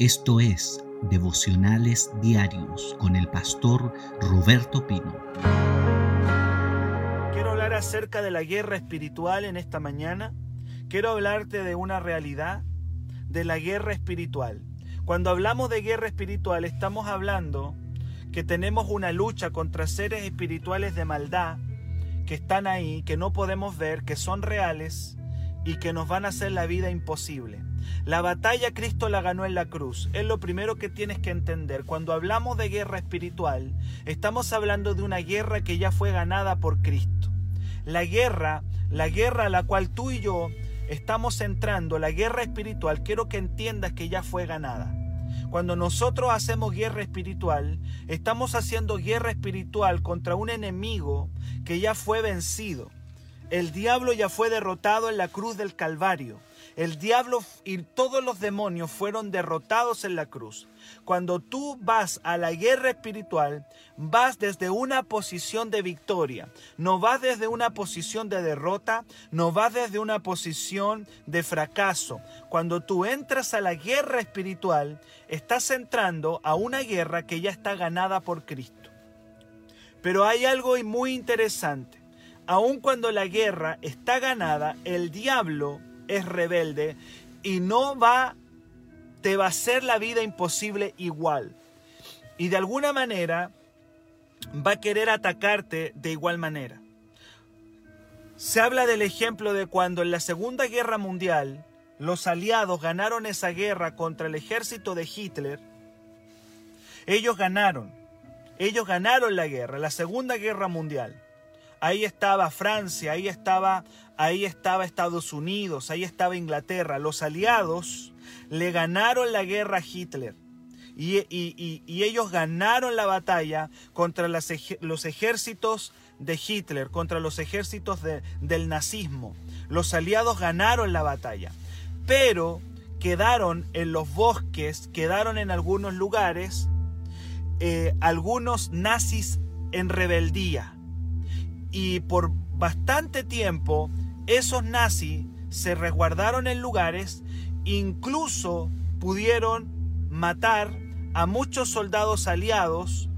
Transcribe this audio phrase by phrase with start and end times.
[0.00, 5.16] Esto es Devocionales Diarios con el pastor Roberto Pino.
[7.32, 10.34] Quiero hablar acerca de la guerra espiritual en esta mañana.
[10.88, 12.64] Quiero hablarte de una realidad,
[13.28, 14.64] de la guerra espiritual.
[15.04, 17.76] Cuando hablamos de guerra espiritual estamos hablando
[18.32, 21.58] que tenemos una lucha contra seres espirituales de maldad
[22.26, 25.16] que están ahí, que no podemos ver, que son reales
[25.64, 27.60] y que nos van a hacer la vida imposible.
[28.04, 30.08] La batalla Cristo la ganó en la cruz.
[30.12, 31.84] Es lo primero que tienes que entender.
[31.84, 33.72] Cuando hablamos de guerra espiritual,
[34.04, 37.30] estamos hablando de una guerra que ya fue ganada por Cristo.
[37.84, 40.48] La guerra, la guerra a la cual tú y yo
[40.88, 44.94] estamos entrando, la guerra espiritual, quiero que entiendas que ya fue ganada.
[45.50, 47.78] Cuando nosotros hacemos guerra espiritual,
[48.08, 51.30] estamos haciendo guerra espiritual contra un enemigo
[51.64, 52.90] que ya fue vencido.
[53.50, 56.40] El diablo ya fue derrotado en la cruz del Calvario.
[56.76, 60.66] El diablo y todos los demonios fueron derrotados en la cruz.
[61.04, 63.64] Cuando tú vas a la guerra espiritual,
[63.96, 66.48] vas desde una posición de victoria.
[66.76, 72.20] No vas desde una posición de derrota, no vas desde una posición de fracaso.
[72.48, 77.76] Cuando tú entras a la guerra espiritual, estás entrando a una guerra que ya está
[77.76, 78.90] ganada por Cristo.
[80.02, 82.03] Pero hay algo muy interesante.
[82.46, 86.96] Aun cuando la guerra está ganada, el diablo es rebelde
[87.42, 88.36] y no va,
[89.22, 91.56] te va a hacer la vida imposible igual.
[92.36, 93.50] Y de alguna manera
[94.54, 96.80] va a querer atacarte de igual manera.
[98.36, 101.64] Se habla del ejemplo de cuando en la Segunda Guerra Mundial
[101.98, 105.60] los aliados ganaron esa guerra contra el ejército de Hitler.
[107.06, 107.92] Ellos ganaron.
[108.58, 111.23] Ellos ganaron la guerra, la Segunda Guerra Mundial.
[111.84, 113.84] Ahí estaba Francia, ahí estaba,
[114.16, 116.98] ahí estaba Estados Unidos, ahí estaba Inglaterra.
[116.98, 118.14] Los aliados
[118.48, 120.34] le ganaron la guerra a Hitler.
[120.96, 128.00] Y, ellos ganaron la batalla contra los ejércitos de Hitler, contra los ejércitos
[128.40, 129.36] del nazismo.
[129.68, 131.52] Los aliados ganaron la batalla,
[132.06, 132.62] pero
[132.98, 136.66] quedaron en los bosques, quedaron en algunos lugares
[137.60, 139.38] eh, algunos nazis
[139.72, 140.73] en rebeldía
[141.74, 143.90] y por bastante tiempo
[144.28, 147.24] esos nazis se resguardaron en lugares,
[147.64, 148.70] incluso
[149.00, 149.72] pudieron
[150.08, 150.78] matar
[151.14, 153.10] a muchos soldados aliados,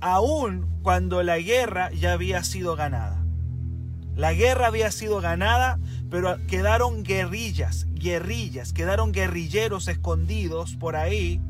[0.00, 3.24] aun cuando la guerra ya había sido ganada.
[4.14, 11.40] La guerra había sido ganada, pero quedaron guerrillas, guerrillas, quedaron guerrilleros escondidos por ahí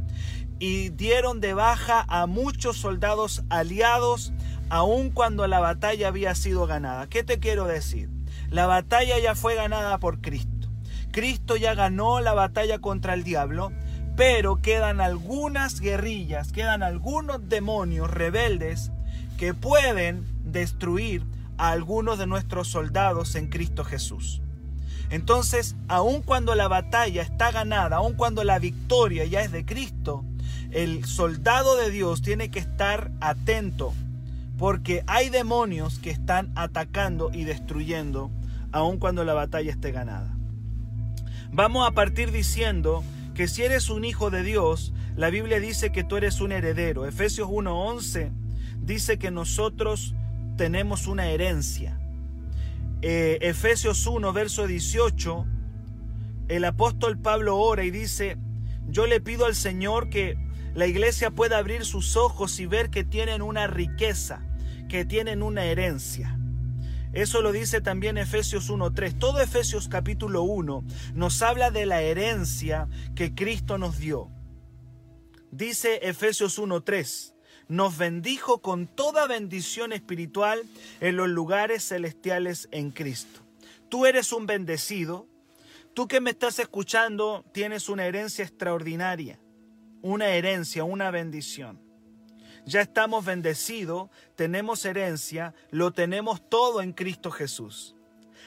[0.58, 4.32] y dieron de baja a muchos soldados aliados
[4.68, 7.06] aun cuando la batalla había sido ganada.
[7.08, 8.08] ¿Qué te quiero decir?
[8.50, 10.68] La batalla ya fue ganada por Cristo.
[11.12, 13.72] Cristo ya ganó la batalla contra el diablo,
[14.16, 18.90] pero quedan algunas guerrillas, quedan algunos demonios rebeldes
[19.38, 21.24] que pueden destruir
[21.58, 24.42] a algunos de nuestros soldados en Cristo Jesús.
[25.10, 30.24] Entonces, aun cuando la batalla está ganada, aun cuando la victoria ya es de Cristo,
[30.72, 33.92] el soldado de Dios tiene que estar atento
[34.58, 38.30] porque hay demonios que están atacando y destruyendo
[38.72, 40.36] aun cuando la batalla esté ganada.
[41.52, 46.04] Vamos a partir diciendo que si eres un hijo de Dios, la Biblia dice que
[46.04, 47.06] tú eres un heredero.
[47.06, 48.32] Efesios 1.11
[48.80, 50.14] dice que nosotros
[50.56, 51.98] tenemos una herencia.
[53.02, 55.46] Eh, Efesios 1, verso 18,
[56.48, 58.38] el apóstol Pablo ora y dice,
[58.88, 60.38] yo le pido al Señor que
[60.74, 64.45] la iglesia pueda abrir sus ojos y ver que tienen una riqueza
[64.96, 66.38] que tienen una herencia.
[67.12, 69.18] Eso lo dice también Efesios 1.3.
[69.18, 74.30] Todo Efesios capítulo 1 nos habla de la herencia que Cristo nos dio.
[75.50, 77.34] Dice Efesios 1.3,
[77.68, 80.62] nos bendijo con toda bendición espiritual
[81.02, 83.40] en los lugares celestiales en Cristo.
[83.90, 85.28] Tú eres un bendecido.
[85.92, 89.38] Tú que me estás escuchando tienes una herencia extraordinaria,
[90.00, 91.85] una herencia, una bendición
[92.66, 97.94] ya estamos bendecidos, tenemos herencia, lo tenemos todo en Cristo Jesús.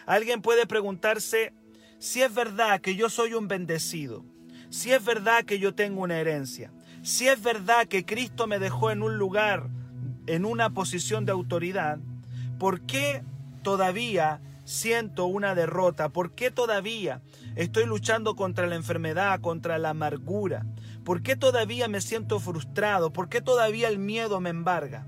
[0.06, 1.54] Alguien puede preguntarse
[2.00, 4.25] si es verdad que yo soy un bendecido,
[4.69, 6.71] si es verdad que yo tengo una herencia,
[7.01, 9.69] si es verdad que Cristo me dejó en un lugar,
[10.27, 11.98] en una posición de autoridad,
[12.60, 13.24] ¿por qué
[13.63, 16.10] todavía siento una derrota?
[16.10, 17.21] ¿Por qué todavía
[17.56, 20.66] estoy luchando contra la enfermedad, contra la amargura?
[21.04, 23.12] ¿Por qué todavía me siento frustrado?
[23.12, 25.06] ¿Por qué todavía el miedo me embarga?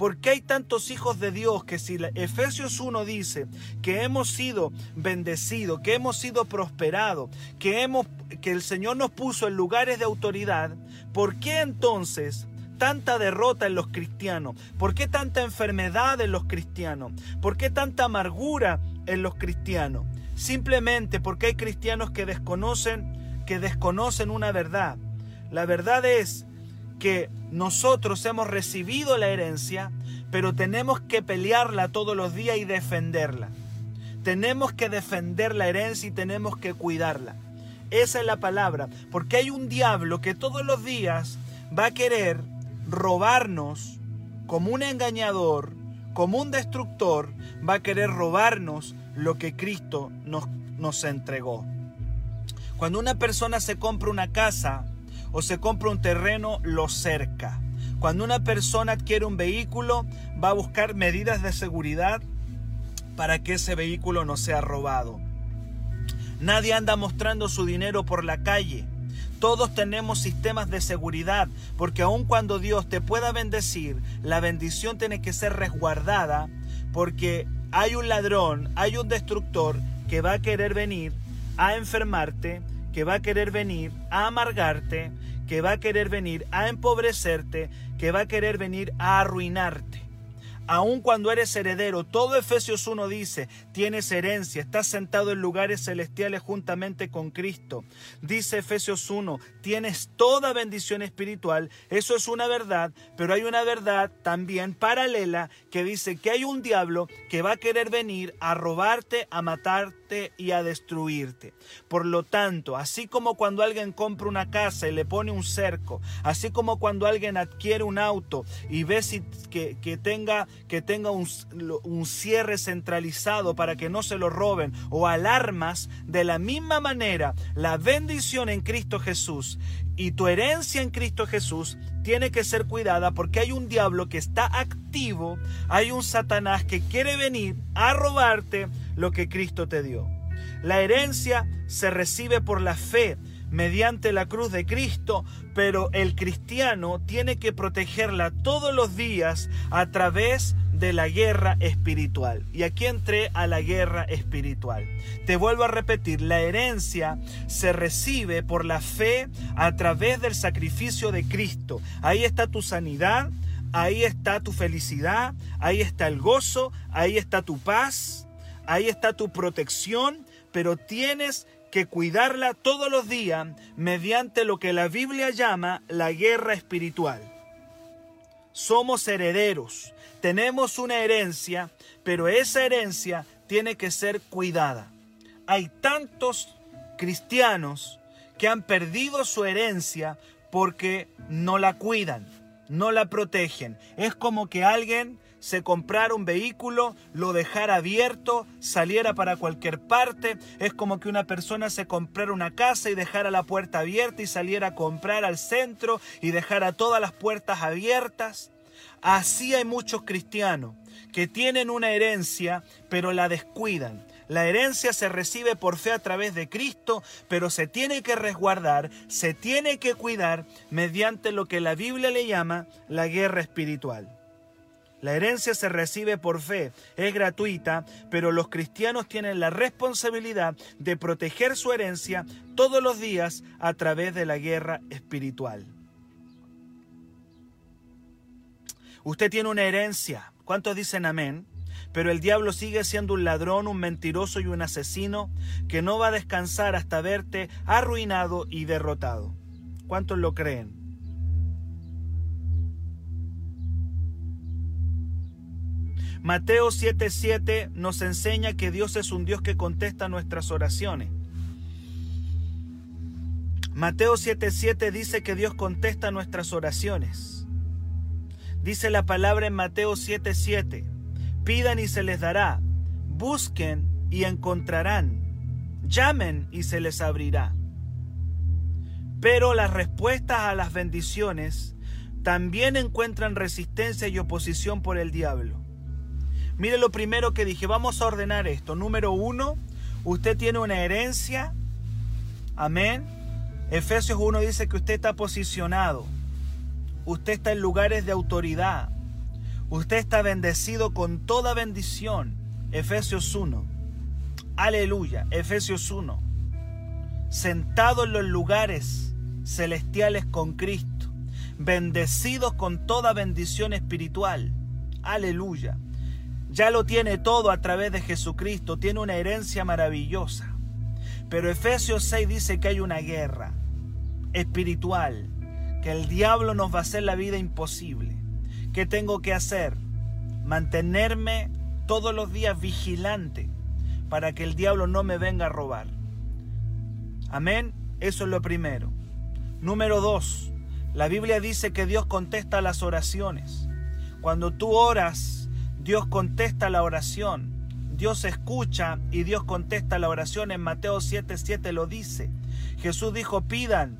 [0.00, 3.48] ¿Por qué hay tantos hijos de Dios que si Efesios 1 dice
[3.82, 7.86] que hemos sido bendecidos, que hemos sido prosperados, que,
[8.40, 10.74] que el Señor nos puso en lugares de autoridad,
[11.12, 12.46] ¿por qué entonces
[12.78, 14.56] tanta derrota en los cristianos?
[14.78, 17.12] ¿Por qué tanta enfermedad en los cristianos?
[17.42, 20.06] ¿Por qué tanta amargura en los cristianos?
[20.34, 23.19] Simplemente porque hay cristianos que desconocen,
[23.50, 24.96] que desconocen una verdad.
[25.50, 26.46] La verdad es
[27.00, 29.90] que nosotros hemos recibido la herencia,
[30.30, 33.48] pero tenemos que pelearla todos los días y defenderla.
[34.22, 37.34] Tenemos que defender la herencia y tenemos que cuidarla.
[37.90, 41.36] Esa es la palabra, porque hay un diablo que todos los días
[41.76, 42.38] va a querer
[42.88, 43.98] robarnos
[44.46, 45.72] como un engañador,
[46.14, 47.30] como un destructor,
[47.68, 50.46] va a querer robarnos lo que Cristo nos,
[50.78, 51.66] nos entregó.
[52.80, 54.86] Cuando una persona se compra una casa,
[55.32, 57.60] o se compra un terreno, lo cerca.
[57.98, 60.06] Cuando una persona adquiere un vehículo,
[60.42, 62.22] va a buscar medidas de seguridad
[63.16, 65.20] para que ese vehículo no sea robado.
[66.40, 68.86] Nadie anda mostrando su dinero por la calle.
[69.40, 75.20] Todos tenemos sistemas de seguridad, porque aun cuando Dios te pueda bendecir, la bendición tiene
[75.20, 76.48] que ser resguardada,
[76.94, 79.76] porque hay un ladrón, hay un destructor
[80.08, 81.12] que va a querer venir
[81.58, 82.62] a enfermarte,
[82.92, 85.12] que va a querer venir a amargarte,
[85.46, 89.99] que va a querer venir a empobrecerte, que va a querer venir a arruinarte
[90.70, 96.42] aun cuando eres heredero, todo Efesios 1 dice, tienes herencia, estás sentado en lugares celestiales
[96.42, 97.82] juntamente con Cristo.
[98.22, 104.12] Dice Efesios 1, tienes toda bendición espiritual, eso es una verdad, pero hay una verdad
[104.22, 109.26] también paralela que dice que hay un diablo que va a querer venir a robarte,
[109.32, 111.52] a matarte y a destruirte.
[111.88, 116.00] Por lo tanto, así como cuando alguien compra una casa y le pone un cerco,
[116.22, 121.10] así como cuando alguien adquiere un auto y ve si, que, que tenga que tenga
[121.10, 121.26] un,
[122.06, 127.76] cierre centralizado para que no se lo roben o alarmas, de la misma manera la
[127.76, 129.58] bendición en Cristo Jesús
[129.96, 134.18] y tu herencia en Cristo Jesús tiene que ser cuidada porque hay un diablo que
[134.18, 140.08] está activo, hay un Satanás que quiere venir a robarte lo que Cristo te dio.
[140.62, 143.16] La herencia se recibe por la fe
[143.50, 145.24] mediante la cruz de Cristo,
[145.54, 152.44] pero el cristiano tiene que protegerla todos los días a través de la guerra espiritual.
[152.52, 154.88] Y aquí entré a la guerra espiritual.
[155.26, 161.12] Te vuelvo a repetir, la herencia se recibe por la fe a través del sacrificio
[161.12, 161.80] de Cristo.
[162.00, 163.30] Ahí está tu sanidad,
[163.72, 168.26] ahí está tu felicidad, ahí está el gozo, ahí está tu paz,
[168.66, 174.88] ahí está tu protección, pero tienes que cuidarla todos los días mediante lo que la
[174.88, 177.20] Biblia llama la guerra espiritual.
[178.52, 181.70] Somos herederos, tenemos una herencia,
[182.02, 184.90] pero esa herencia tiene que ser cuidada.
[185.46, 186.56] Hay tantos
[186.98, 187.98] cristianos
[188.36, 190.18] que han perdido su herencia
[190.50, 192.26] porque no la cuidan,
[192.68, 193.78] no la protegen.
[193.96, 200.38] Es como que alguien se comprara un vehículo, lo dejara abierto, saliera para cualquier parte.
[200.58, 204.26] Es como que una persona se comprara una casa y dejara la puerta abierta y
[204.26, 208.52] saliera a comprar al centro y dejara todas las puertas abiertas.
[209.02, 210.74] Así hay muchos cristianos
[211.12, 214.04] que tienen una herencia pero la descuidan.
[214.28, 218.88] La herencia se recibe por fe a través de Cristo, pero se tiene que resguardar,
[219.08, 224.19] se tiene que cuidar mediante lo que la Biblia le llama la guerra espiritual.
[225.02, 230.96] La herencia se recibe por fe, es gratuita, pero los cristianos tienen la responsabilidad de
[230.96, 235.66] proteger su herencia todos los días a través de la guerra espiritual.
[239.02, 241.46] Usted tiene una herencia, ¿cuántos dicen amén?
[241.92, 245.30] Pero el diablo sigue siendo un ladrón, un mentiroso y un asesino
[245.66, 249.34] que no va a descansar hasta verte arruinado y derrotado.
[249.88, 250.79] ¿Cuántos lo creen?
[256.22, 261.08] Mateo 7:7 nos enseña que Dios es un Dios que contesta nuestras oraciones.
[263.72, 267.46] Mateo 7:7 dice que Dios contesta nuestras oraciones.
[268.62, 270.84] Dice la palabra en Mateo 7:7,
[271.44, 272.60] pidan y se les dará,
[273.08, 277.54] busquen y encontrarán, llamen y se les abrirá.
[279.22, 281.76] Pero las respuestas a las bendiciones
[282.22, 285.59] también encuentran resistencia y oposición por el diablo.
[286.60, 288.74] Mire lo primero que dije, vamos a ordenar esto.
[288.74, 289.56] Número uno,
[290.04, 291.54] usted tiene una herencia.
[292.54, 293.06] Amén.
[293.70, 296.04] Efesios 1 dice que usted está posicionado.
[297.06, 298.90] Usted está en lugares de autoridad.
[299.70, 302.36] Usted está bendecido con toda bendición.
[302.72, 303.64] Efesios 1.
[304.56, 305.26] Aleluya.
[305.30, 306.22] Efesios 1.
[307.30, 309.14] Sentado en los lugares
[309.46, 311.06] celestiales con Cristo.
[311.56, 314.52] Bendecidos con toda bendición espiritual.
[315.02, 315.78] Aleluya.
[316.50, 318.78] Ya lo tiene todo a través de Jesucristo.
[318.78, 320.56] Tiene una herencia maravillosa.
[321.28, 323.54] Pero Efesios 6 dice que hay una guerra
[324.32, 325.28] espiritual.
[325.82, 328.20] Que el diablo nos va a hacer la vida imposible
[328.72, 329.76] ¿Qué tengo que hacer?
[330.44, 331.50] Mantenerme
[331.86, 333.50] todos los días vigilante
[334.08, 335.88] para que el diablo no me venga a robar.
[337.30, 337.72] Amén.
[337.98, 338.92] Eso es lo primero.
[339.60, 340.52] Número dos,
[340.94, 343.68] la Biblia dice que Dios contesta las oraciones.
[344.20, 345.39] Cuando tú oras,
[345.82, 347.50] Dios contesta la oración.
[347.96, 350.50] Dios escucha y Dios contesta la oración.
[350.50, 352.30] En Mateo 7:7 7 lo dice.
[352.80, 353.98] Jesús dijo, pidan,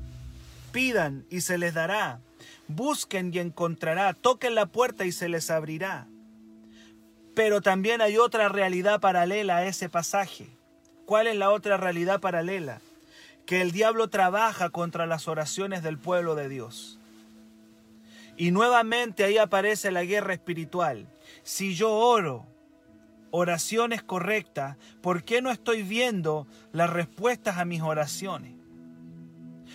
[0.71, 2.19] pidan y se les dará.
[2.67, 6.07] Busquen y encontrará, toquen la puerta y se les abrirá.
[7.35, 10.47] Pero también hay otra realidad paralela a ese pasaje.
[11.05, 12.81] ¿Cuál es la otra realidad paralela?
[13.45, 16.99] Que el diablo trabaja contra las oraciones del pueblo de Dios.
[18.37, 21.07] Y nuevamente ahí aparece la guerra espiritual.
[21.43, 22.45] Si yo oro
[23.31, 28.61] oraciones correctas, ¿por qué no estoy viendo las respuestas a mis oraciones?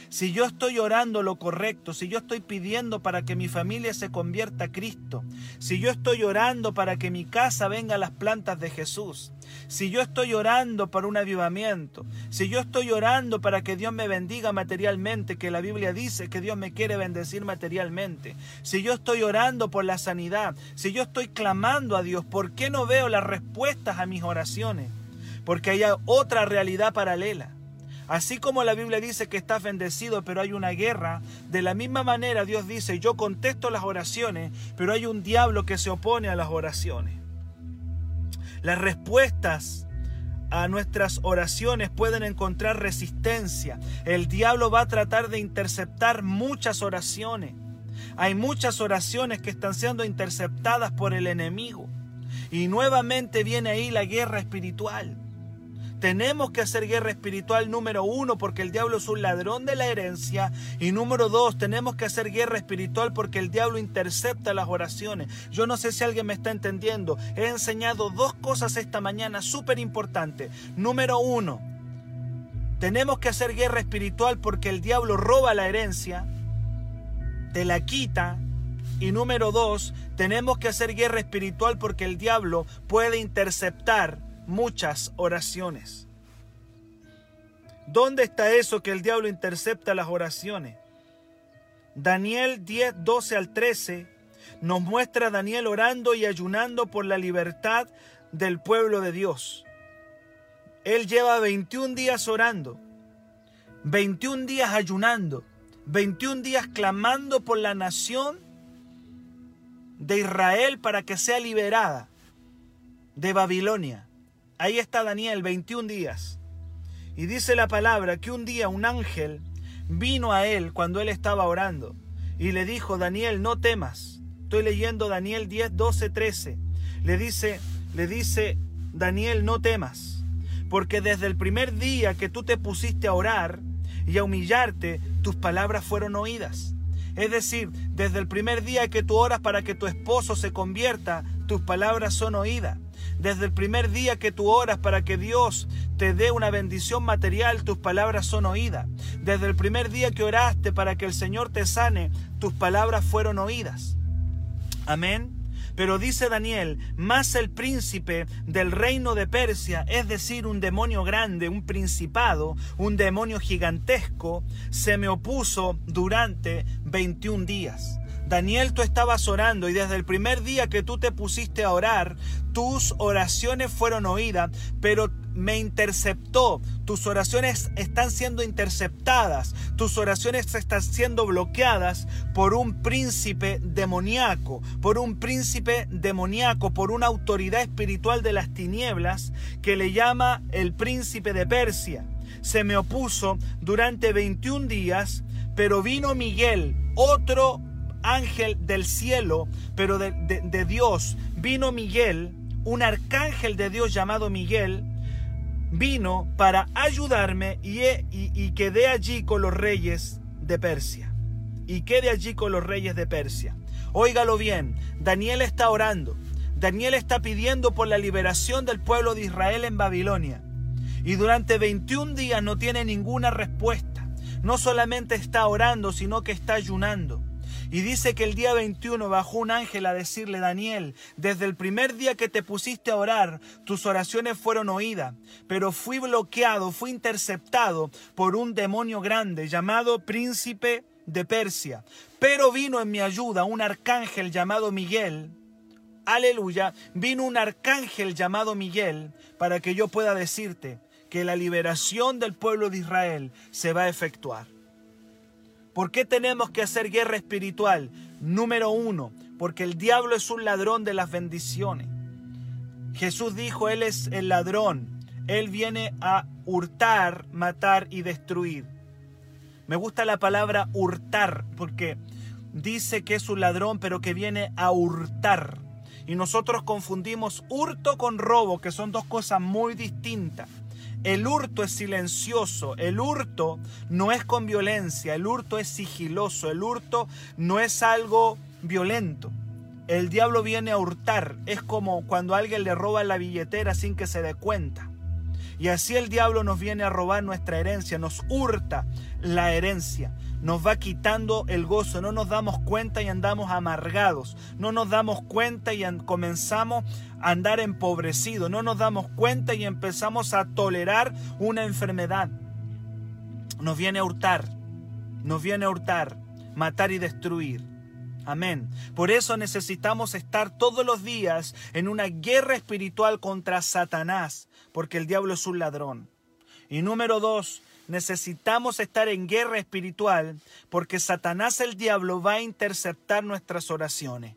[0.08, 4.10] si yo estoy orando lo correcto, si yo estoy pidiendo para que mi familia se
[4.10, 5.24] convierta a Cristo,
[5.58, 9.32] si yo estoy orando para que mi casa venga a las plantas de Jesús,
[9.68, 14.08] si yo estoy orando para un avivamiento, si yo estoy orando para que Dios me
[14.08, 19.22] bendiga materialmente, que la Biblia dice que Dios me quiere bendecir materialmente, si yo estoy
[19.22, 23.24] orando por la sanidad, si yo estoy clamando a Dios, ¿por qué no veo las
[23.24, 24.90] respuestas a mis oraciones?
[25.44, 27.50] Porque hay otra realidad paralela.
[28.08, 32.04] Así como la Biblia dice que estás bendecido, pero hay una guerra, de la misma
[32.04, 36.36] manera Dios dice, yo contesto las oraciones, pero hay un diablo que se opone a
[36.36, 37.25] las oraciones.
[38.66, 39.86] Las respuestas
[40.50, 43.78] a nuestras oraciones pueden encontrar resistencia.
[44.04, 47.54] El diablo va a tratar de interceptar muchas oraciones.
[48.16, 51.88] Hay muchas oraciones que están siendo interceptadas por el enemigo.
[52.50, 55.16] Y nuevamente viene ahí la guerra espiritual.
[56.00, 59.86] Tenemos que hacer guerra espiritual número uno porque el diablo es un ladrón de la
[59.86, 65.28] herencia y número dos tenemos que hacer guerra espiritual porque el diablo intercepta las oraciones.
[65.50, 67.16] Yo no sé si alguien me está entendiendo.
[67.34, 70.50] He enseñado dos cosas esta mañana súper importantes.
[70.76, 71.60] Número uno,
[72.78, 76.26] tenemos que hacer guerra espiritual porque el diablo roba la herencia,
[77.54, 78.38] te la quita.
[79.00, 86.06] Y número dos, tenemos que hacer guerra espiritual porque el diablo puede interceptar muchas oraciones.
[87.86, 90.76] ¿Dónde está eso que el diablo intercepta las oraciones?
[91.94, 94.06] Daniel 10, 12 al 13
[94.60, 97.88] nos muestra a Daniel orando y ayunando por la libertad
[98.32, 99.64] del pueblo de Dios.
[100.84, 102.78] Él lleva 21 días orando,
[103.84, 105.44] 21 días ayunando,
[105.86, 108.40] 21 días clamando por la nación
[109.98, 112.08] de Israel para que sea liberada
[113.14, 114.05] de Babilonia.
[114.58, 116.38] Ahí está Daniel, 21 días.
[117.14, 119.42] Y dice la palabra que un día un ángel
[119.86, 121.94] vino a él cuando él estaba orando
[122.38, 124.22] y le dijo, Daniel, no temas.
[124.44, 126.58] Estoy leyendo Daniel 10, 12, 13.
[127.02, 127.60] Le dice,
[127.94, 128.56] le dice,
[128.94, 130.24] Daniel, no temas,
[130.70, 133.60] porque desde el primer día que tú te pusiste a orar
[134.06, 136.74] y a humillarte, tus palabras fueron oídas.
[137.14, 141.24] Es decir, desde el primer día que tú oras para que tu esposo se convierta,
[141.46, 142.78] tus palabras son oídas.
[143.18, 147.64] Desde el primer día que tú oras para que Dios te dé una bendición material,
[147.64, 148.86] tus palabras son oídas.
[149.22, 153.38] Desde el primer día que oraste para que el Señor te sane, tus palabras fueron
[153.38, 153.96] oídas.
[154.86, 155.36] Amén.
[155.76, 161.50] Pero dice Daniel, más el príncipe del reino de Persia, es decir, un demonio grande,
[161.50, 167.98] un principado, un demonio gigantesco, se me opuso durante 21 días.
[168.28, 172.16] Daniel, tú estabas orando y desde el primer día que tú te pusiste a orar,
[172.52, 176.60] tus oraciones fueron oídas, pero me interceptó.
[176.84, 179.54] Tus oraciones están siendo interceptadas.
[179.76, 187.06] Tus oraciones están siendo bloqueadas por un príncipe demoníaco, por un príncipe demoníaco, por una
[187.06, 192.06] autoridad espiritual de las tinieblas que le llama el príncipe de Persia.
[192.40, 195.22] Se me opuso durante 21 días,
[195.54, 197.60] pero vino Miguel, otro
[198.14, 202.34] ángel del cielo, pero de, Dios, vino Miguel,
[202.64, 204.84] un arcángel de Dios llamado Miguel,
[205.72, 211.12] vino para ayudarme y, y, quedé allí con los reyes de Persia.
[211.66, 213.56] Y quedé allí con los reyes de Persia.
[213.92, 216.16] Óigalo bien, Daniel está orando.
[216.54, 220.42] Daniel está pidiendo por la liberación del pueblo de Israel en Babilonia.
[221.04, 224.08] Y durante 21 días no tiene ninguna respuesta.
[224.42, 227.25] No solamente está orando, sino que está ayunando.
[227.70, 231.96] Y dice que el día 21 bajó un ángel a decirle, Daniel, desde el primer
[231.96, 235.14] día que te pusiste a orar, tus oraciones fueron oídas,
[235.48, 241.84] pero fui bloqueado, fui interceptado por un demonio grande llamado príncipe de Persia.
[242.18, 245.30] Pero vino en mi ayuda un arcángel llamado Miguel.
[246.04, 250.78] Aleluya, vino un arcángel llamado Miguel para que yo pueda decirte
[251.10, 254.55] que la liberación del pueblo de Israel se va a efectuar.
[255.76, 257.90] ¿Por qué tenemos que hacer guerra espiritual?
[258.22, 261.86] Número uno, porque el diablo es un ladrón de las bendiciones.
[262.94, 265.04] Jesús dijo, Él es el ladrón.
[265.26, 268.64] Él viene a hurtar, matar y destruir.
[269.66, 271.98] Me gusta la palabra hurtar porque
[272.54, 275.58] dice que es un ladrón, pero que viene a hurtar.
[276.06, 280.48] Y nosotros confundimos hurto con robo, que son dos cosas muy distintas.
[281.06, 286.64] El hurto es silencioso, el hurto no es con violencia, el hurto es sigiloso, el
[286.64, 289.30] hurto no es algo violento.
[289.86, 294.08] El diablo viene a hurtar, es como cuando alguien le roba la billetera sin que
[294.08, 294.90] se dé cuenta.
[295.60, 298.84] Y así el diablo nos viene a robar nuestra herencia, nos hurta
[299.20, 300.12] la herencia
[300.46, 305.22] nos va quitando el gozo, no nos damos cuenta y andamos amargados, no nos damos
[305.22, 306.84] cuenta y comenzamos
[307.20, 312.28] andar empobrecidos, no nos damos cuenta y empezamos a tolerar una enfermedad.
[313.60, 314.44] Nos viene a hurtar,
[315.22, 316.18] nos viene a hurtar,
[316.54, 317.62] matar y destruir.
[318.24, 318.68] Amén.
[318.94, 325.06] Por eso necesitamos estar todos los días en una guerra espiritual contra Satanás, porque el
[325.06, 326.08] diablo es un ladrón.
[326.68, 333.22] Y número dos, necesitamos estar en guerra espiritual porque Satanás el diablo va a interceptar
[333.22, 334.36] nuestras oraciones.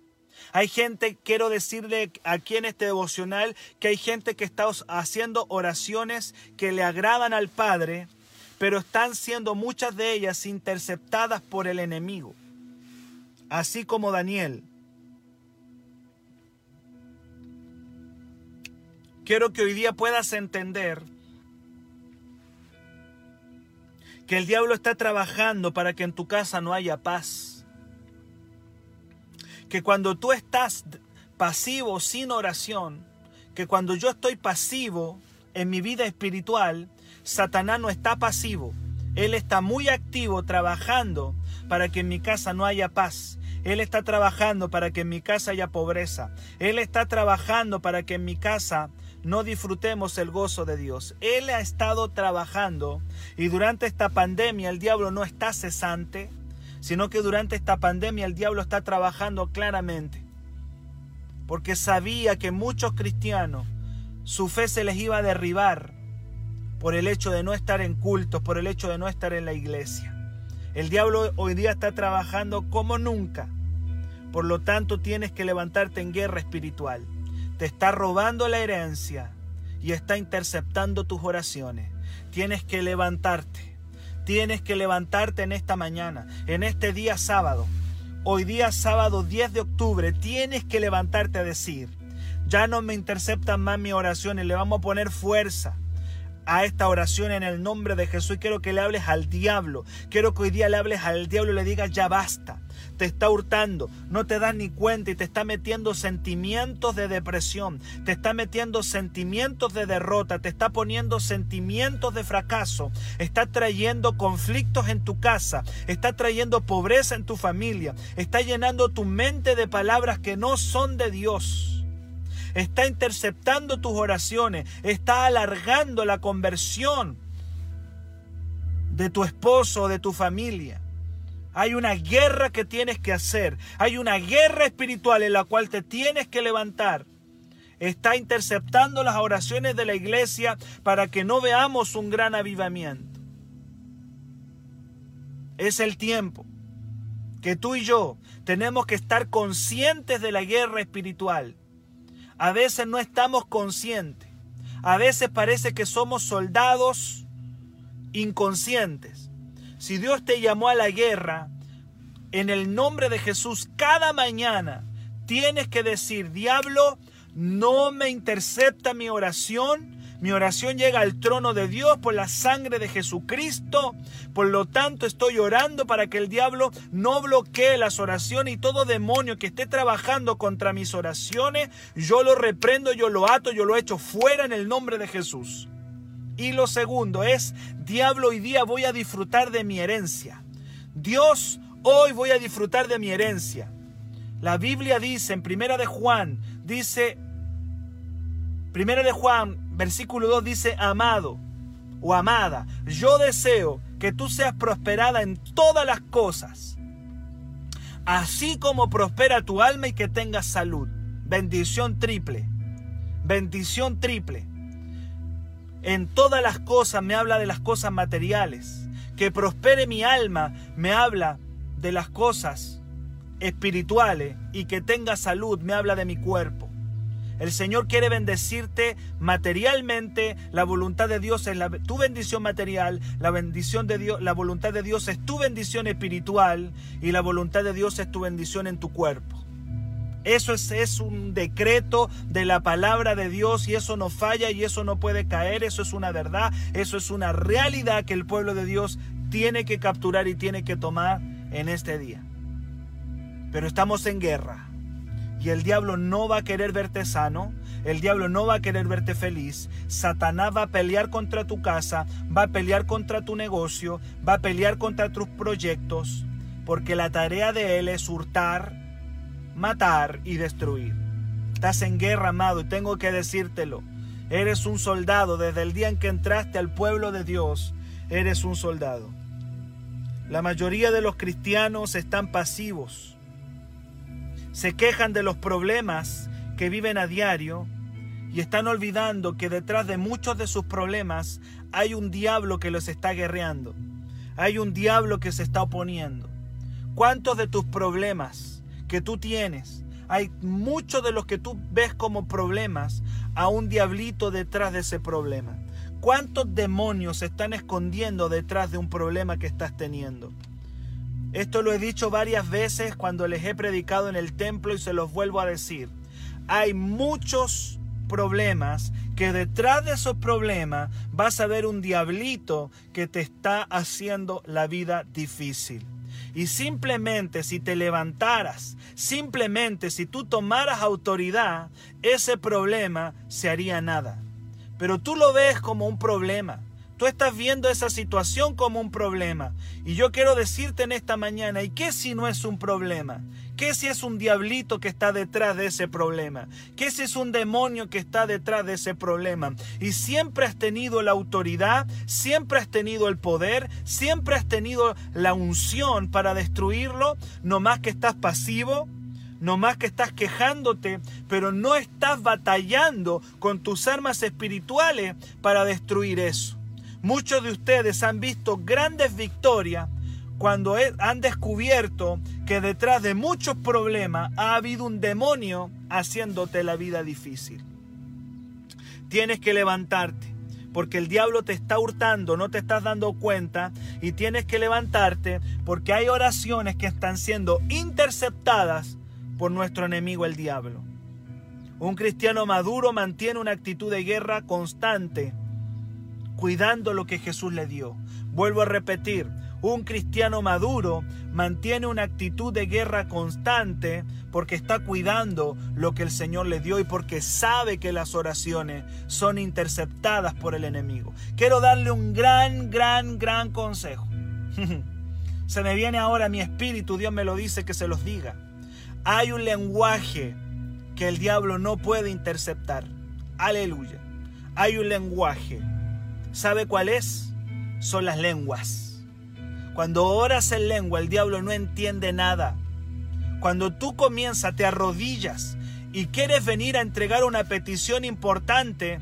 [0.51, 6.35] Hay gente, quiero decirle aquí en este devocional, que hay gente que está haciendo oraciones
[6.57, 8.07] que le agradan al Padre,
[8.57, 12.35] pero están siendo muchas de ellas interceptadas por el enemigo.
[13.49, 14.63] Así como Daniel.
[19.25, 21.03] Quiero que hoy día puedas entender
[24.29, 27.48] que el diablo está trabajando para que en tu casa no haya paz.
[29.69, 30.83] Que cuando tú estás
[31.37, 33.05] pasivo sin oración,
[33.55, 35.19] que cuando yo estoy pasivo
[35.53, 36.89] en mi vida espiritual,
[37.23, 38.73] Satanás no está pasivo.
[39.15, 41.35] Él está muy activo trabajando
[41.67, 43.37] para que en mi casa no haya paz.
[43.63, 46.33] Él está trabajando para que en mi casa haya pobreza.
[46.59, 48.89] Él está trabajando para que en mi casa
[49.23, 51.15] no disfrutemos el gozo de Dios.
[51.19, 53.01] Él ha estado trabajando
[53.35, 56.29] y durante esta pandemia el diablo no está cesante,
[56.79, 60.23] sino que durante esta pandemia el diablo está trabajando claramente.
[61.47, 63.67] Porque sabía que muchos cristianos
[64.23, 65.93] su fe se les iba a derribar
[66.79, 69.45] por el hecho de no estar en cultos, por el hecho de no estar en
[69.45, 70.15] la iglesia.
[70.73, 73.47] El diablo hoy día está trabajando como nunca.
[74.31, 77.05] Por lo tanto, tienes que levantarte en guerra espiritual
[77.59, 79.31] te está robando la herencia
[79.81, 81.91] y está interceptando tus oraciones.
[82.31, 83.68] Tienes que levantarte.
[84.29, 87.65] Tienes que levantarte en esta mañana, en este día sábado.
[88.23, 91.89] Hoy día sábado 10 de octubre tienes que levantarte a decir,
[92.45, 95.79] ya no me interceptan más mis oraciones, le vamos a poner fuerza
[96.45, 98.37] a esta oración en el nombre de Jesús.
[98.39, 99.83] Quiero que le hables al diablo.
[100.11, 102.59] Quiero que hoy día le hables al diablo y le digas ya basta
[102.99, 107.79] te está hurtando, no te das ni cuenta y te está metiendo sentimientos de depresión,
[108.03, 114.89] te está metiendo sentimientos de derrota, te está poniendo sentimientos de fracaso, está trayendo conflictos
[114.89, 120.19] en tu casa, está trayendo pobreza en tu familia, está llenando tu mente de palabras
[120.19, 121.85] que no son de Dios.
[122.53, 127.15] Está interceptando tus oraciones, está alargando la conversión
[128.91, 130.81] de tu esposo de tu familia.
[131.59, 133.57] Hay una guerra que tienes que hacer.
[133.79, 137.05] Hay una guerra espiritual en la cual te tienes que levantar.
[137.79, 143.19] Está interceptando las oraciones de la iglesia para que no veamos un gran avivamiento.
[145.57, 146.45] Es el tiempo
[147.41, 151.57] que tú y yo tenemos que estar conscientes de la guerra espiritual.
[152.37, 154.29] A veces no estamos conscientes.
[154.81, 157.25] A veces parece que somos soldados
[158.13, 159.28] inconscientes.
[159.79, 161.47] Si Dios te llamó a la guerra,
[162.31, 164.83] en el nombre de Jesús, cada mañana
[165.25, 166.99] tienes que decir, diablo,
[167.33, 172.77] no me intercepta mi oración, Mi oración llega al trono de Dios por la sangre
[172.77, 173.95] de Jesucristo.
[174.33, 178.83] Por lo tanto, estoy orando para que el diablo no bloquee las oraciones y todo
[178.83, 183.77] demonio que esté trabajando contra mis oraciones, yo lo reprendo, yo lo ato, yo lo
[183.77, 185.69] echo fuera en el nombre de Jesús.
[186.39, 190.41] Y lo segundo es, diablo, hoy día voy a disfrutar de mi herencia.
[190.95, 193.69] Dios, hoy voy a disfrutar de mi herencia.
[194.39, 197.17] La Biblia dice en Primera de Juan, dice,
[198.71, 201.37] Primera de Juan versículo 2 dice, amado
[201.99, 206.77] o amada, yo deseo que tú seas prosperada en todas las cosas,
[208.05, 210.87] así como prospera tu alma y que tengas salud.
[211.25, 212.47] Bendición triple,
[213.25, 214.48] bendición triple.
[215.81, 218.87] En todas las cosas me habla de las cosas materiales.
[219.15, 221.39] Que prospere mi alma me habla
[221.77, 222.81] de las cosas
[223.39, 226.69] espirituales y que tenga salud me habla de mi cuerpo.
[227.39, 230.35] El Señor quiere bendecirte materialmente.
[230.51, 232.99] La voluntad de Dios es tu bendición material.
[233.17, 237.63] La bendición de Dios, la voluntad de Dios es tu bendición espiritual y la voluntad
[237.63, 239.38] de Dios es tu bendición en tu cuerpo.
[240.23, 244.63] Eso es, es, un decreto de la palabra de Dios y eso no falla y
[244.63, 248.53] eso no puede caer, eso es una verdad, eso es una realidad que el pueblo
[248.53, 252.23] de Dios tiene que capturar y tiene que tomar en este día.
[253.51, 254.65] Pero estamos en guerra.
[255.39, 257.53] Y el diablo no va a querer verte sano,
[257.85, 259.69] el diablo no va a querer verte feliz.
[259.87, 262.05] Satanás va a pelear contra tu casa,
[262.35, 266.25] va a pelear contra tu negocio, va a pelear contra tus proyectos,
[266.65, 268.78] porque la tarea de él es hurtar,
[269.55, 270.95] matar y destruir.
[271.53, 273.83] Estás en guerra, amado, y tengo que decírtelo.
[274.29, 277.73] Eres un soldado desde el día en que entraste al pueblo de Dios.
[278.09, 279.09] Eres un soldado.
[280.29, 283.17] La mayoría de los cristianos están pasivos
[284.51, 287.65] se quejan de los problemas que viven a diario
[288.31, 291.39] y están olvidando que detrás de muchos de sus problemas
[291.71, 293.73] hay un diablo que los está guerreando.
[294.35, 296.29] Hay un diablo que se está oponiendo.
[296.95, 298.58] ¿Cuántos de tus problemas
[298.89, 303.01] que tú tienes, hay muchos de los que tú ves como problemas,
[303.35, 305.57] a un diablito detrás de ese problema?
[306.01, 310.33] ¿Cuántos demonios se están escondiendo detrás de un problema que estás teniendo?
[311.31, 314.93] Esto lo he dicho varias veces cuando les he predicado en el templo y se
[314.93, 315.89] los vuelvo a decir.
[316.47, 323.19] Hay muchos problemas que detrás de esos problemas vas a ver un diablito que te
[323.19, 325.85] está haciendo la vida difícil.
[326.39, 331.67] Y simplemente si te levantaras, simplemente si tú tomaras autoridad,
[332.01, 334.23] ese problema se haría nada.
[334.77, 336.61] Pero tú lo ves como un problema.
[336.99, 339.53] Tú estás viendo esa situación como un problema.
[339.85, 343.21] Y yo quiero decirte en esta mañana, ¿y qué si no es un problema?
[343.55, 346.49] ¿Qué si es un diablito que está detrás de ese problema?
[346.75, 349.55] ¿Qué si es un demonio que está detrás de ese problema?
[349.79, 355.33] Y siempre has tenido la autoridad, siempre has tenido el poder, siempre has tenido la
[355.33, 358.89] unción para destruirlo, no más que estás pasivo,
[359.39, 366.19] no más que estás quejándote, pero no estás batallando con tus armas espirituales para destruir
[366.19, 366.58] eso.
[367.01, 369.87] Muchos de ustedes han visto grandes victorias
[370.37, 377.03] cuando han descubierto que detrás de muchos problemas ha habido un demonio haciéndote la vida
[377.03, 377.63] difícil.
[379.09, 380.27] Tienes que levantarte
[380.73, 385.41] porque el diablo te está hurtando, no te estás dando cuenta y tienes que levantarte
[385.65, 388.97] porque hay oraciones que están siendo interceptadas
[389.37, 390.81] por nuestro enemigo el diablo.
[391.79, 395.33] Un cristiano maduro mantiene una actitud de guerra constante
[396.39, 397.97] cuidando lo que Jesús le dio.
[398.31, 399.27] Vuelvo a repetir,
[399.61, 406.11] un cristiano maduro mantiene una actitud de guerra constante porque está cuidando lo que el
[406.11, 411.13] Señor le dio y porque sabe que las oraciones son interceptadas por el enemigo.
[411.35, 414.07] Quiero darle un gran, gran, gran consejo.
[415.45, 418.35] se me viene ahora mi espíritu, Dios me lo dice que se los diga.
[419.03, 420.35] Hay un lenguaje
[420.95, 422.85] que el diablo no puede interceptar.
[423.37, 423.99] Aleluya.
[424.55, 425.61] Hay un lenguaje
[426.39, 427.33] ¿Sabe cuál es?
[427.81, 429.01] Son las lenguas.
[429.73, 432.55] Cuando oras en lengua, el diablo no entiende nada.
[433.41, 435.57] Cuando tú comienzas, te arrodillas
[435.91, 439.01] y quieres venir a entregar una petición importante,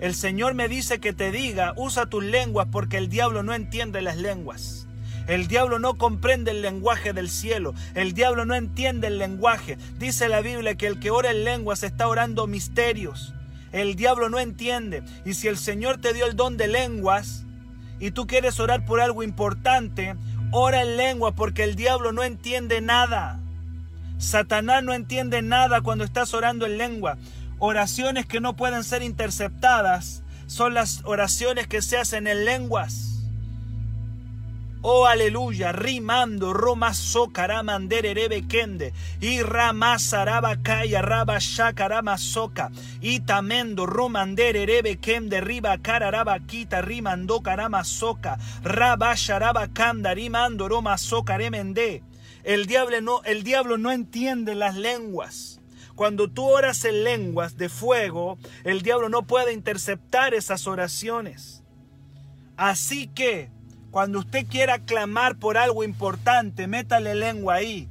[0.00, 4.02] el Señor me dice que te diga, usa tus lenguas porque el diablo no entiende
[4.02, 4.88] las lenguas.
[5.28, 7.74] El diablo no comprende el lenguaje del cielo.
[7.94, 9.78] El diablo no entiende el lenguaje.
[10.00, 13.34] Dice la Biblia que el que ora en lenguas está orando misterios.
[13.72, 15.02] El diablo no entiende.
[15.24, 17.44] Y si el Señor te dio el don de lenguas
[17.98, 20.14] y tú quieres orar por algo importante,
[20.50, 23.40] ora en lengua porque el diablo no entiende nada.
[24.18, 27.18] Satanás no entiende nada cuando estás orando en lengua.
[27.58, 33.11] Oraciones que no pueden ser interceptadas son las oraciones que se hacen en lenguas.
[34.84, 43.20] Oh aleluya, rimando, roma socara erebe kende, y rama saraba kaya raba shakarama soka, y
[43.20, 50.98] tamendo romander erebe kende, riba kararaba kita, rimando karama soka, raba sharaba kanda, rimando roma
[50.98, 52.02] soka remende.
[52.42, 55.60] El diablo no, el diablo no entiende las lenguas.
[55.94, 61.62] Cuando tú oras en lenguas de fuego, el diablo no puede interceptar esas oraciones.
[62.56, 63.50] Así que,
[63.92, 67.90] cuando usted quiera clamar por algo importante, métale lengua ahí.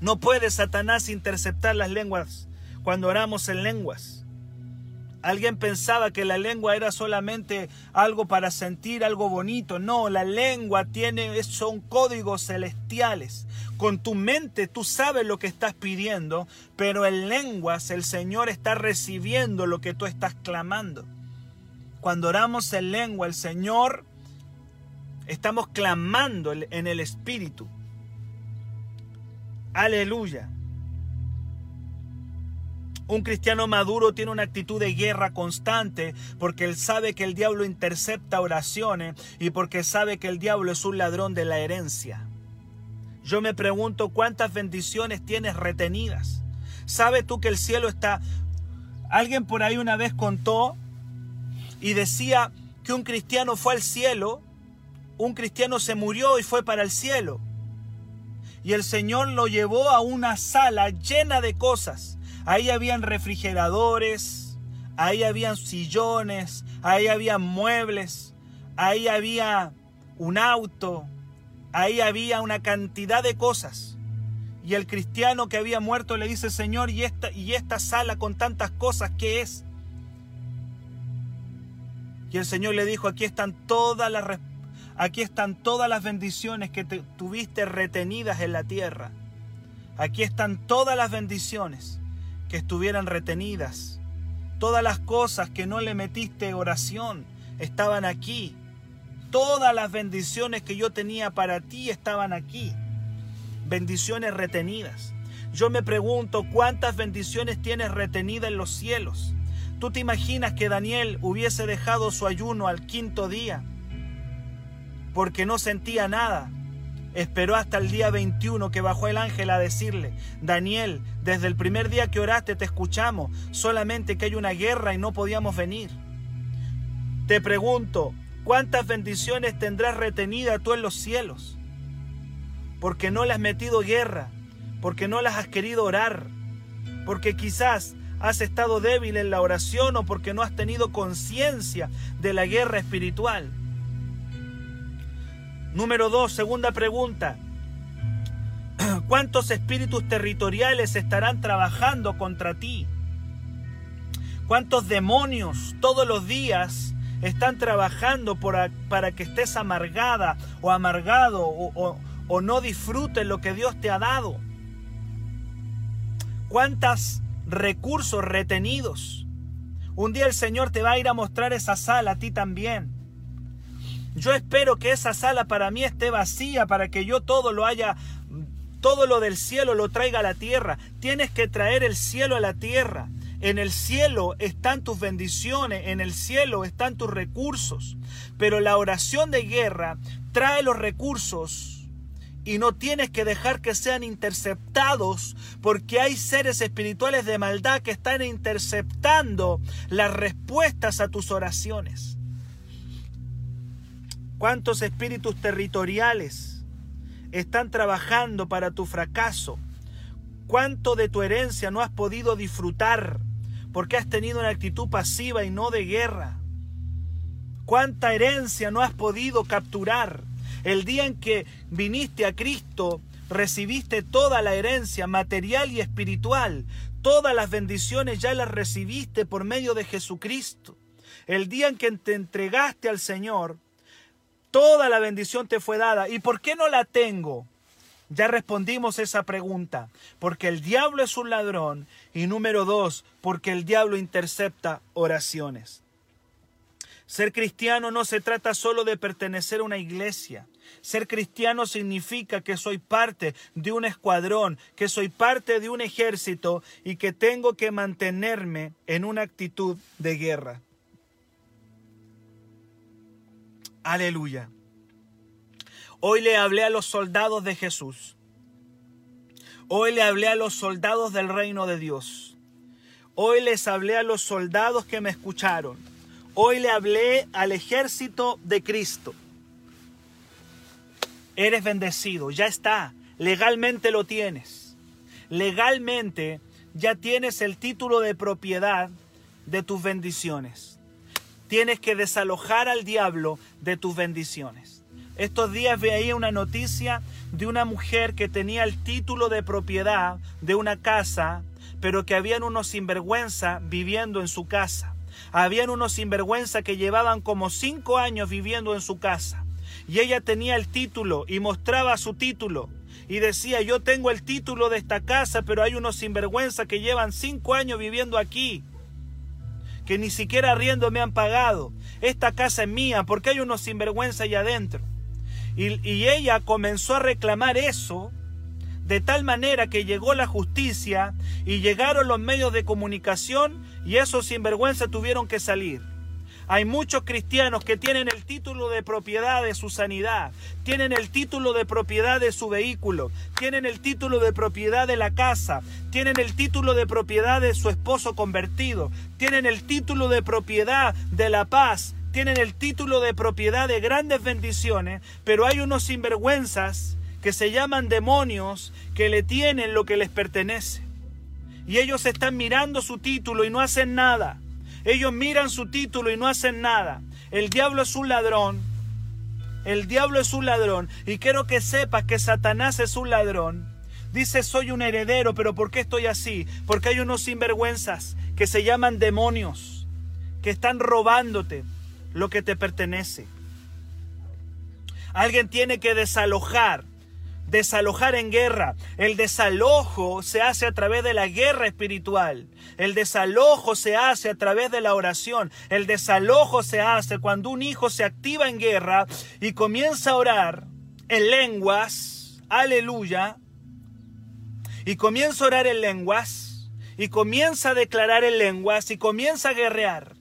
[0.00, 2.48] No puede Satanás interceptar las lenguas
[2.82, 4.24] cuando oramos en lenguas.
[5.20, 9.78] Alguien pensaba que la lengua era solamente algo para sentir algo bonito.
[9.78, 13.46] No, la lengua tiene, son códigos celestiales.
[13.76, 18.74] Con tu mente tú sabes lo que estás pidiendo, pero en lenguas el Señor está
[18.74, 21.04] recibiendo lo que tú estás clamando.
[22.00, 24.06] Cuando oramos en lengua, el Señor
[25.26, 27.68] estamos clamando en el Espíritu.
[29.74, 30.48] Aleluya.
[33.08, 37.64] Un cristiano maduro tiene una actitud de guerra constante porque él sabe que el diablo
[37.64, 42.26] intercepta oraciones y porque sabe que el diablo es un ladrón de la herencia.
[43.24, 46.42] Yo me pregunto cuántas bendiciones tienes retenidas.
[46.86, 48.20] ¿Sabes tú que el cielo está...
[49.10, 50.76] Alguien por ahí una vez contó
[51.80, 52.50] y decía
[52.82, 54.40] que un cristiano fue al cielo,
[55.18, 57.40] un cristiano se murió y fue para el cielo.
[58.64, 62.18] Y el Señor lo llevó a una sala llena de cosas.
[62.44, 64.58] Ahí habían refrigeradores,
[64.96, 68.34] ahí habían sillones, ahí había muebles,
[68.76, 69.72] ahí había
[70.18, 71.06] un auto,
[71.72, 73.96] ahí había una cantidad de cosas.
[74.64, 78.36] Y el cristiano que había muerto le dice, Señor, ¿y esta, y esta sala con
[78.36, 79.64] tantas cosas qué es?
[82.30, 84.38] Y el Señor le dijo, aquí están todas las,
[84.96, 89.10] aquí están todas las bendiciones que tuviste retenidas en la tierra.
[89.96, 92.00] Aquí están todas las bendiciones
[92.48, 94.00] que estuvieran retenidas.
[94.58, 97.24] Todas las cosas que no le metiste oración
[97.58, 98.56] estaban aquí.
[99.30, 102.72] Todas las bendiciones que yo tenía para ti estaban aquí.
[103.66, 105.14] Bendiciones retenidas.
[105.52, 109.34] Yo me pregunto cuántas bendiciones tienes retenidas en los cielos.
[109.78, 113.64] ¿Tú te imaginas que Daniel hubiese dejado su ayuno al quinto día
[115.12, 116.50] porque no sentía nada?
[117.14, 121.90] Esperó hasta el día 21 que bajó el ángel a decirle, Daniel, desde el primer
[121.90, 125.90] día que oraste te escuchamos, solamente que hay una guerra y no podíamos venir.
[127.26, 131.58] Te pregunto, ¿Cuántas bendiciones tendrás retenida tú en los cielos?
[132.80, 134.30] Porque no le has metido guerra,
[134.80, 136.26] porque no las has querido orar,
[137.06, 141.88] porque quizás has estado débil en la oración o porque no has tenido conciencia
[142.20, 143.52] de la guerra espiritual.
[145.74, 147.36] Número dos, segunda pregunta.
[149.08, 152.86] ¿Cuántos espíritus territoriales estarán trabajando contra ti?
[154.46, 161.96] ¿Cuántos demonios todos los días están trabajando para que estés amargada o amargado o,
[162.28, 164.38] o no disfrutes lo que Dios te ha dado.
[166.48, 169.26] ¿Cuántos recursos retenidos?
[169.94, 172.91] Un día el Señor te va a ir a mostrar esa sala a ti también.
[174.14, 177.96] Yo espero que esa sala para mí esté vacía para que yo todo lo haya,
[178.80, 180.78] todo lo del cielo lo traiga a la tierra.
[181.00, 183.08] Tienes que traer el cielo a la tierra.
[183.40, 187.96] En el cielo están tus bendiciones, en el cielo están tus recursos.
[188.38, 189.98] Pero la oración de guerra
[190.32, 191.88] trae los recursos
[192.44, 197.92] y no tienes que dejar que sean interceptados porque hay seres espirituales de maldad que
[197.92, 202.18] están interceptando las respuestas a tus oraciones.
[204.42, 206.64] ¿Cuántos espíritus territoriales
[207.30, 209.56] están trabajando para tu fracaso?
[210.48, 213.20] ¿Cuánto de tu herencia no has podido disfrutar?
[213.72, 216.40] porque has tenido una actitud pasiva y no de guerra.
[217.66, 220.24] ¿Cuánta herencia no has podido capturar?
[220.64, 223.00] El día en que viniste a Cristo,
[223.30, 226.66] recibiste toda la herencia material y espiritual.
[227.00, 230.76] Todas las bendiciones ya las recibiste por medio de Jesucristo.
[231.28, 233.61] El día en que te entregaste al Señor,
[234.52, 236.08] toda la bendición te fue dada.
[236.08, 237.44] ¿Y por qué no la tengo?
[238.08, 239.88] Ya respondimos esa pregunta,
[240.18, 245.82] porque el diablo es un ladrón y número dos, porque el diablo intercepta oraciones.
[247.06, 250.46] Ser cristiano no se trata solo de pertenecer a una iglesia.
[250.82, 256.62] Ser cristiano significa que soy parte de un escuadrón, que soy parte de un ejército
[256.84, 260.60] y que tengo que mantenerme en una actitud de guerra.
[263.84, 264.48] Aleluya.
[266.00, 268.16] Hoy le hablé a los soldados de Jesús.
[269.68, 272.36] Hoy le hablé a los soldados del reino de Dios.
[273.14, 275.76] Hoy les hablé a los soldados que me escucharon.
[276.34, 279.14] Hoy le hablé al ejército de Cristo.
[281.36, 282.94] Eres bendecido, ya está.
[283.18, 284.76] Legalmente lo tienes.
[285.28, 286.40] Legalmente
[286.74, 288.90] ya tienes el título de propiedad
[289.46, 290.78] de tus bendiciones.
[291.52, 294.82] Tienes que desalojar al diablo de tus bendiciones.
[295.18, 300.54] Estos días veía una noticia de una mujer que tenía el título de propiedad de
[300.54, 301.42] una casa,
[301.78, 304.94] pero que habían unos sinvergüenza viviendo en su casa.
[305.30, 309.44] Habían unos sinvergüenza que llevaban como cinco años viviendo en su casa.
[309.86, 312.70] Y ella tenía el título y mostraba su título.
[313.10, 317.12] Y decía, yo tengo el título de esta casa, pero hay unos sinvergüenza que llevan
[317.12, 318.64] cinco años viviendo aquí
[319.92, 321.70] que ni siquiera arriendo me han pagado.
[322.00, 324.80] Esta casa es mía porque hay unos sinvergüenza allá adentro.
[325.54, 328.10] Y, y ella comenzó a reclamar eso
[328.86, 331.12] de tal manera que llegó la justicia
[331.44, 335.82] y llegaron los medios de comunicación y esos sinvergüenza tuvieron que salir.
[336.48, 340.32] Hay muchos cristianos que tienen el título de propiedad de su sanidad,
[340.64, 345.12] tienen el título de propiedad de su vehículo, tienen el título de propiedad de la
[345.12, 350.94] casa, tienen el título de propiedad de su esposo convertido, tienen el título de propiedad
[351.10, 356.96] de la paz, tienen el título de propiedad de grandes bendiciones, pero hay unos sinvergüenzas
[357.22, 360.82] que se llaman demonios que le tienen lo que les pertenece.
[361.66, 364.38] Y ellos están mirando su título y no hacen nada.
[364.84, 367.02] Ellos miran su título y no hacen nada.
[367.30, 368.60] El diablo es un ladrón.
[369.64, 370.88] El diablo es un ladrón.
[371.06, 373.66] Y quiero que sepas que Satanás es un ladrón.
[374.12, 376.46] Dice, soy un heredero, pero ¿por qué estoy así?
[376.66, 379.86] Porque hay unos sinvergüenzas que se llaman demonios,
[380.42, 381.64] que están robándote
[382.12, 383.26] lo que te pertenece.
[385.14, 386.84] Alguien tiene que desalojar
[387.52, 388.74] desalojar en guerra.
[388.96, 392.48] El desalojo se hace a través de la guerra espiritual.
[392.78, 395.52] El desalojo se hace a través de la oración.
[395.68, 399.06] El desalojo se hace cuando un hijo se activa en guerra
[399.40, 400.64] y comienza a orar
[401.08, 402.42] en lenguas.
[402.48, 403.36] Aleluya.
[404.84, 406.70] Y comienza a orar en lenguas.
[406.96, 408.90] Y comienza a declarar en lenguas.
[408.90, 410.14] Y comienza a guerrear.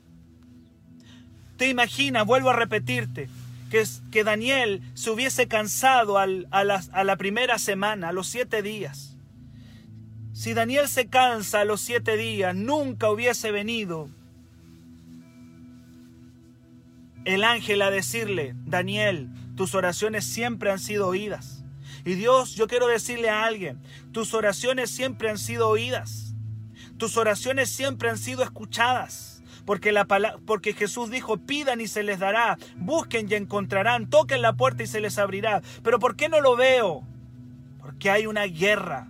[1.56, 3.30] Te imaginas, vuelvo a repetirte,
[3.72, 9.18] que, Daniel se hubiese cansado a, la, a la primera semana, a los siete días.
[10.34, 14.10] Si Daniel se cansa a los siete días, nunca hubiese venido
[17.24, 21.64] el ángel a decirle, Daniel, tus oraciones siempre han sido oídas.
[22.04, 23.80] Y Dios, yo quiero decirle a alguien,
[24.12, 26.34] tus oraciones siempre han sido oídas.
[26.98, 29.31] Tus oraciones siempre han sido escuchadas
[29.72, 30.06] porque, la
[30.46, 34.88] porque Jesús dijo, pidan y se les dará, busquen y encontrarán, toquen la puerta y
[34.88, 35.62] se les abrirá.
[35.82, 37.04] Pero ¿por qué no lo veo?
[37.80, 39.08] Porque hay una guerra.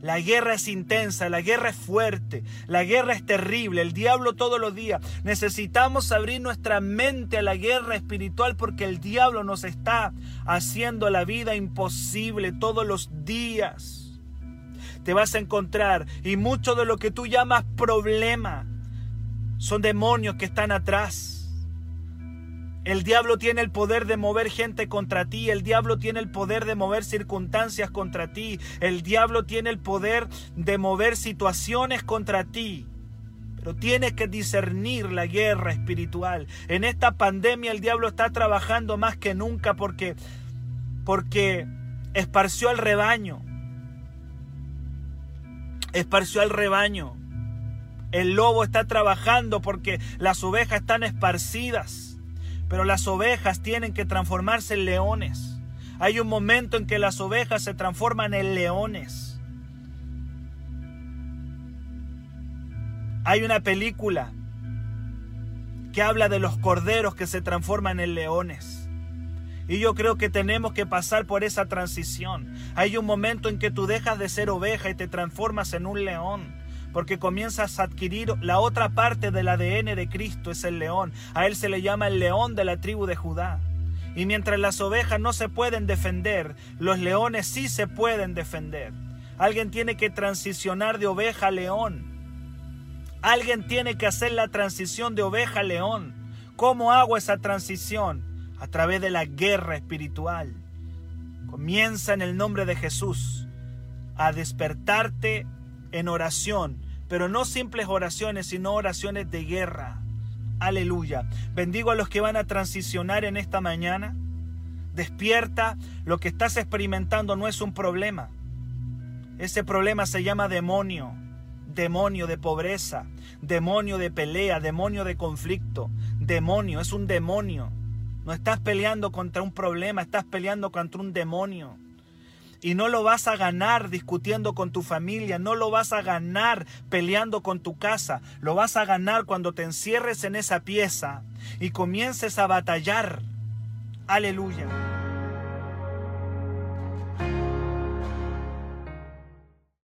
[0.00, 4.60] La guerra es intensa, la guerra es fuerte, la guerra es terrible, el diablo todos
[4.60, 5.02] los días.
[5.24, 10.12] Necesitamos abrir nuestra mente a la guerra espiritual porque el diablo nos está
[10.46, 14.20] haciendo la vida imposible todos los días.
[15.02, 18.64] Te vas a encontrar y mucho de lo que tú llamas problema
[19.58, 21.34] son demonios que están atrás.
[22.84, 26.64] El diablo tiene el poder de mover gente contra ti, el diablo tiene el poder
[26.64, 32.86] de mover circunstancias contra ti, el diablo tiene el poder de mover situaciones contra ti.
[33.56, 36.46] Pero tienes que discernir la guerra espiritual.
[36.68, 40.14] En esta pandemia el diablo está trabajando más que nunca porque
[41.04, 41.66] porque
[42.14, 43.42] esparció al rebaño.
[45.92, 47.16] Esparció al rebaño.
[48.10, 52.16] El lobo está trabajando porque las ovejas están esparcidas,
[52.68, 55.58] pero las ovejas tienen que transformarse en leones.
[55.98, 59.40] Hay un momento en que las ovejas se transforman en leones.
[63.24, 64.32] Hay una película
[65.92, 68.88] que habla de los corderos que se transforman en leones.
[69.66, 72.54] Y yo creo que tenemos que pasar por esa transición.
[72.74, 76.06] Hay un momento en que tú dejas de ser oveja y te transformas en un
[76.06, 76.57] león
[76.92, 81.12] porque comienzas a adquirir la otra parte del ADN de Cristo, es el león.
[81.34, 83.60] A él se le llama el león de la tribu de Judá.
[84.14, 88.92] Y mientras las ovejas no se pueden defender, los leones sí se pueden defender.
[89.38, 92.04] Alguien tiene que transicionar de oveja a león.
[93.22, 96.14] Alguien tiene que hacer la transición de oveja a león.
[96.56, 98.24] ¿Cómo hago esa transición?
[98.58, 100.54] A través de la guerra espiritual.
[101.48, 103.46] Comienza en el nombre de Jesús
[104.16, 105.46] a despertarte
[105.92, 106.78] en oración,
[107.08, 110.00] pero no simples oraciones, sino oraciones de guerra.
[110.60, 111.28] Aleluya.
[111.54, 114.14] Bendigo a los que van a transicionar en esta mañana.
[114.94, 118.30] Despierta, lo que estás experimentando no es un problema.
[119.38, 121.14] Ese problema se llama demonio,
[121.72, 123.06] demonio de pobreza,
[123.40, 127.70] demonio de pelea, demonio de conflicto, demonio, es un demonio.
[128.24, 131.78] No estás peleando contra un problema, estás peleando contra un demonio.
[132.60, 136.66] Y no lo vas a ganar discutiendo con tu familia, no lo vas a ganar
[136.90, 141.22] peleando con tu casa, lo vas a ganar cuando te encierres en esa pieza
[141.60, 143.22] y comiences a batallar.
[144.08, 144.97] Aleluya.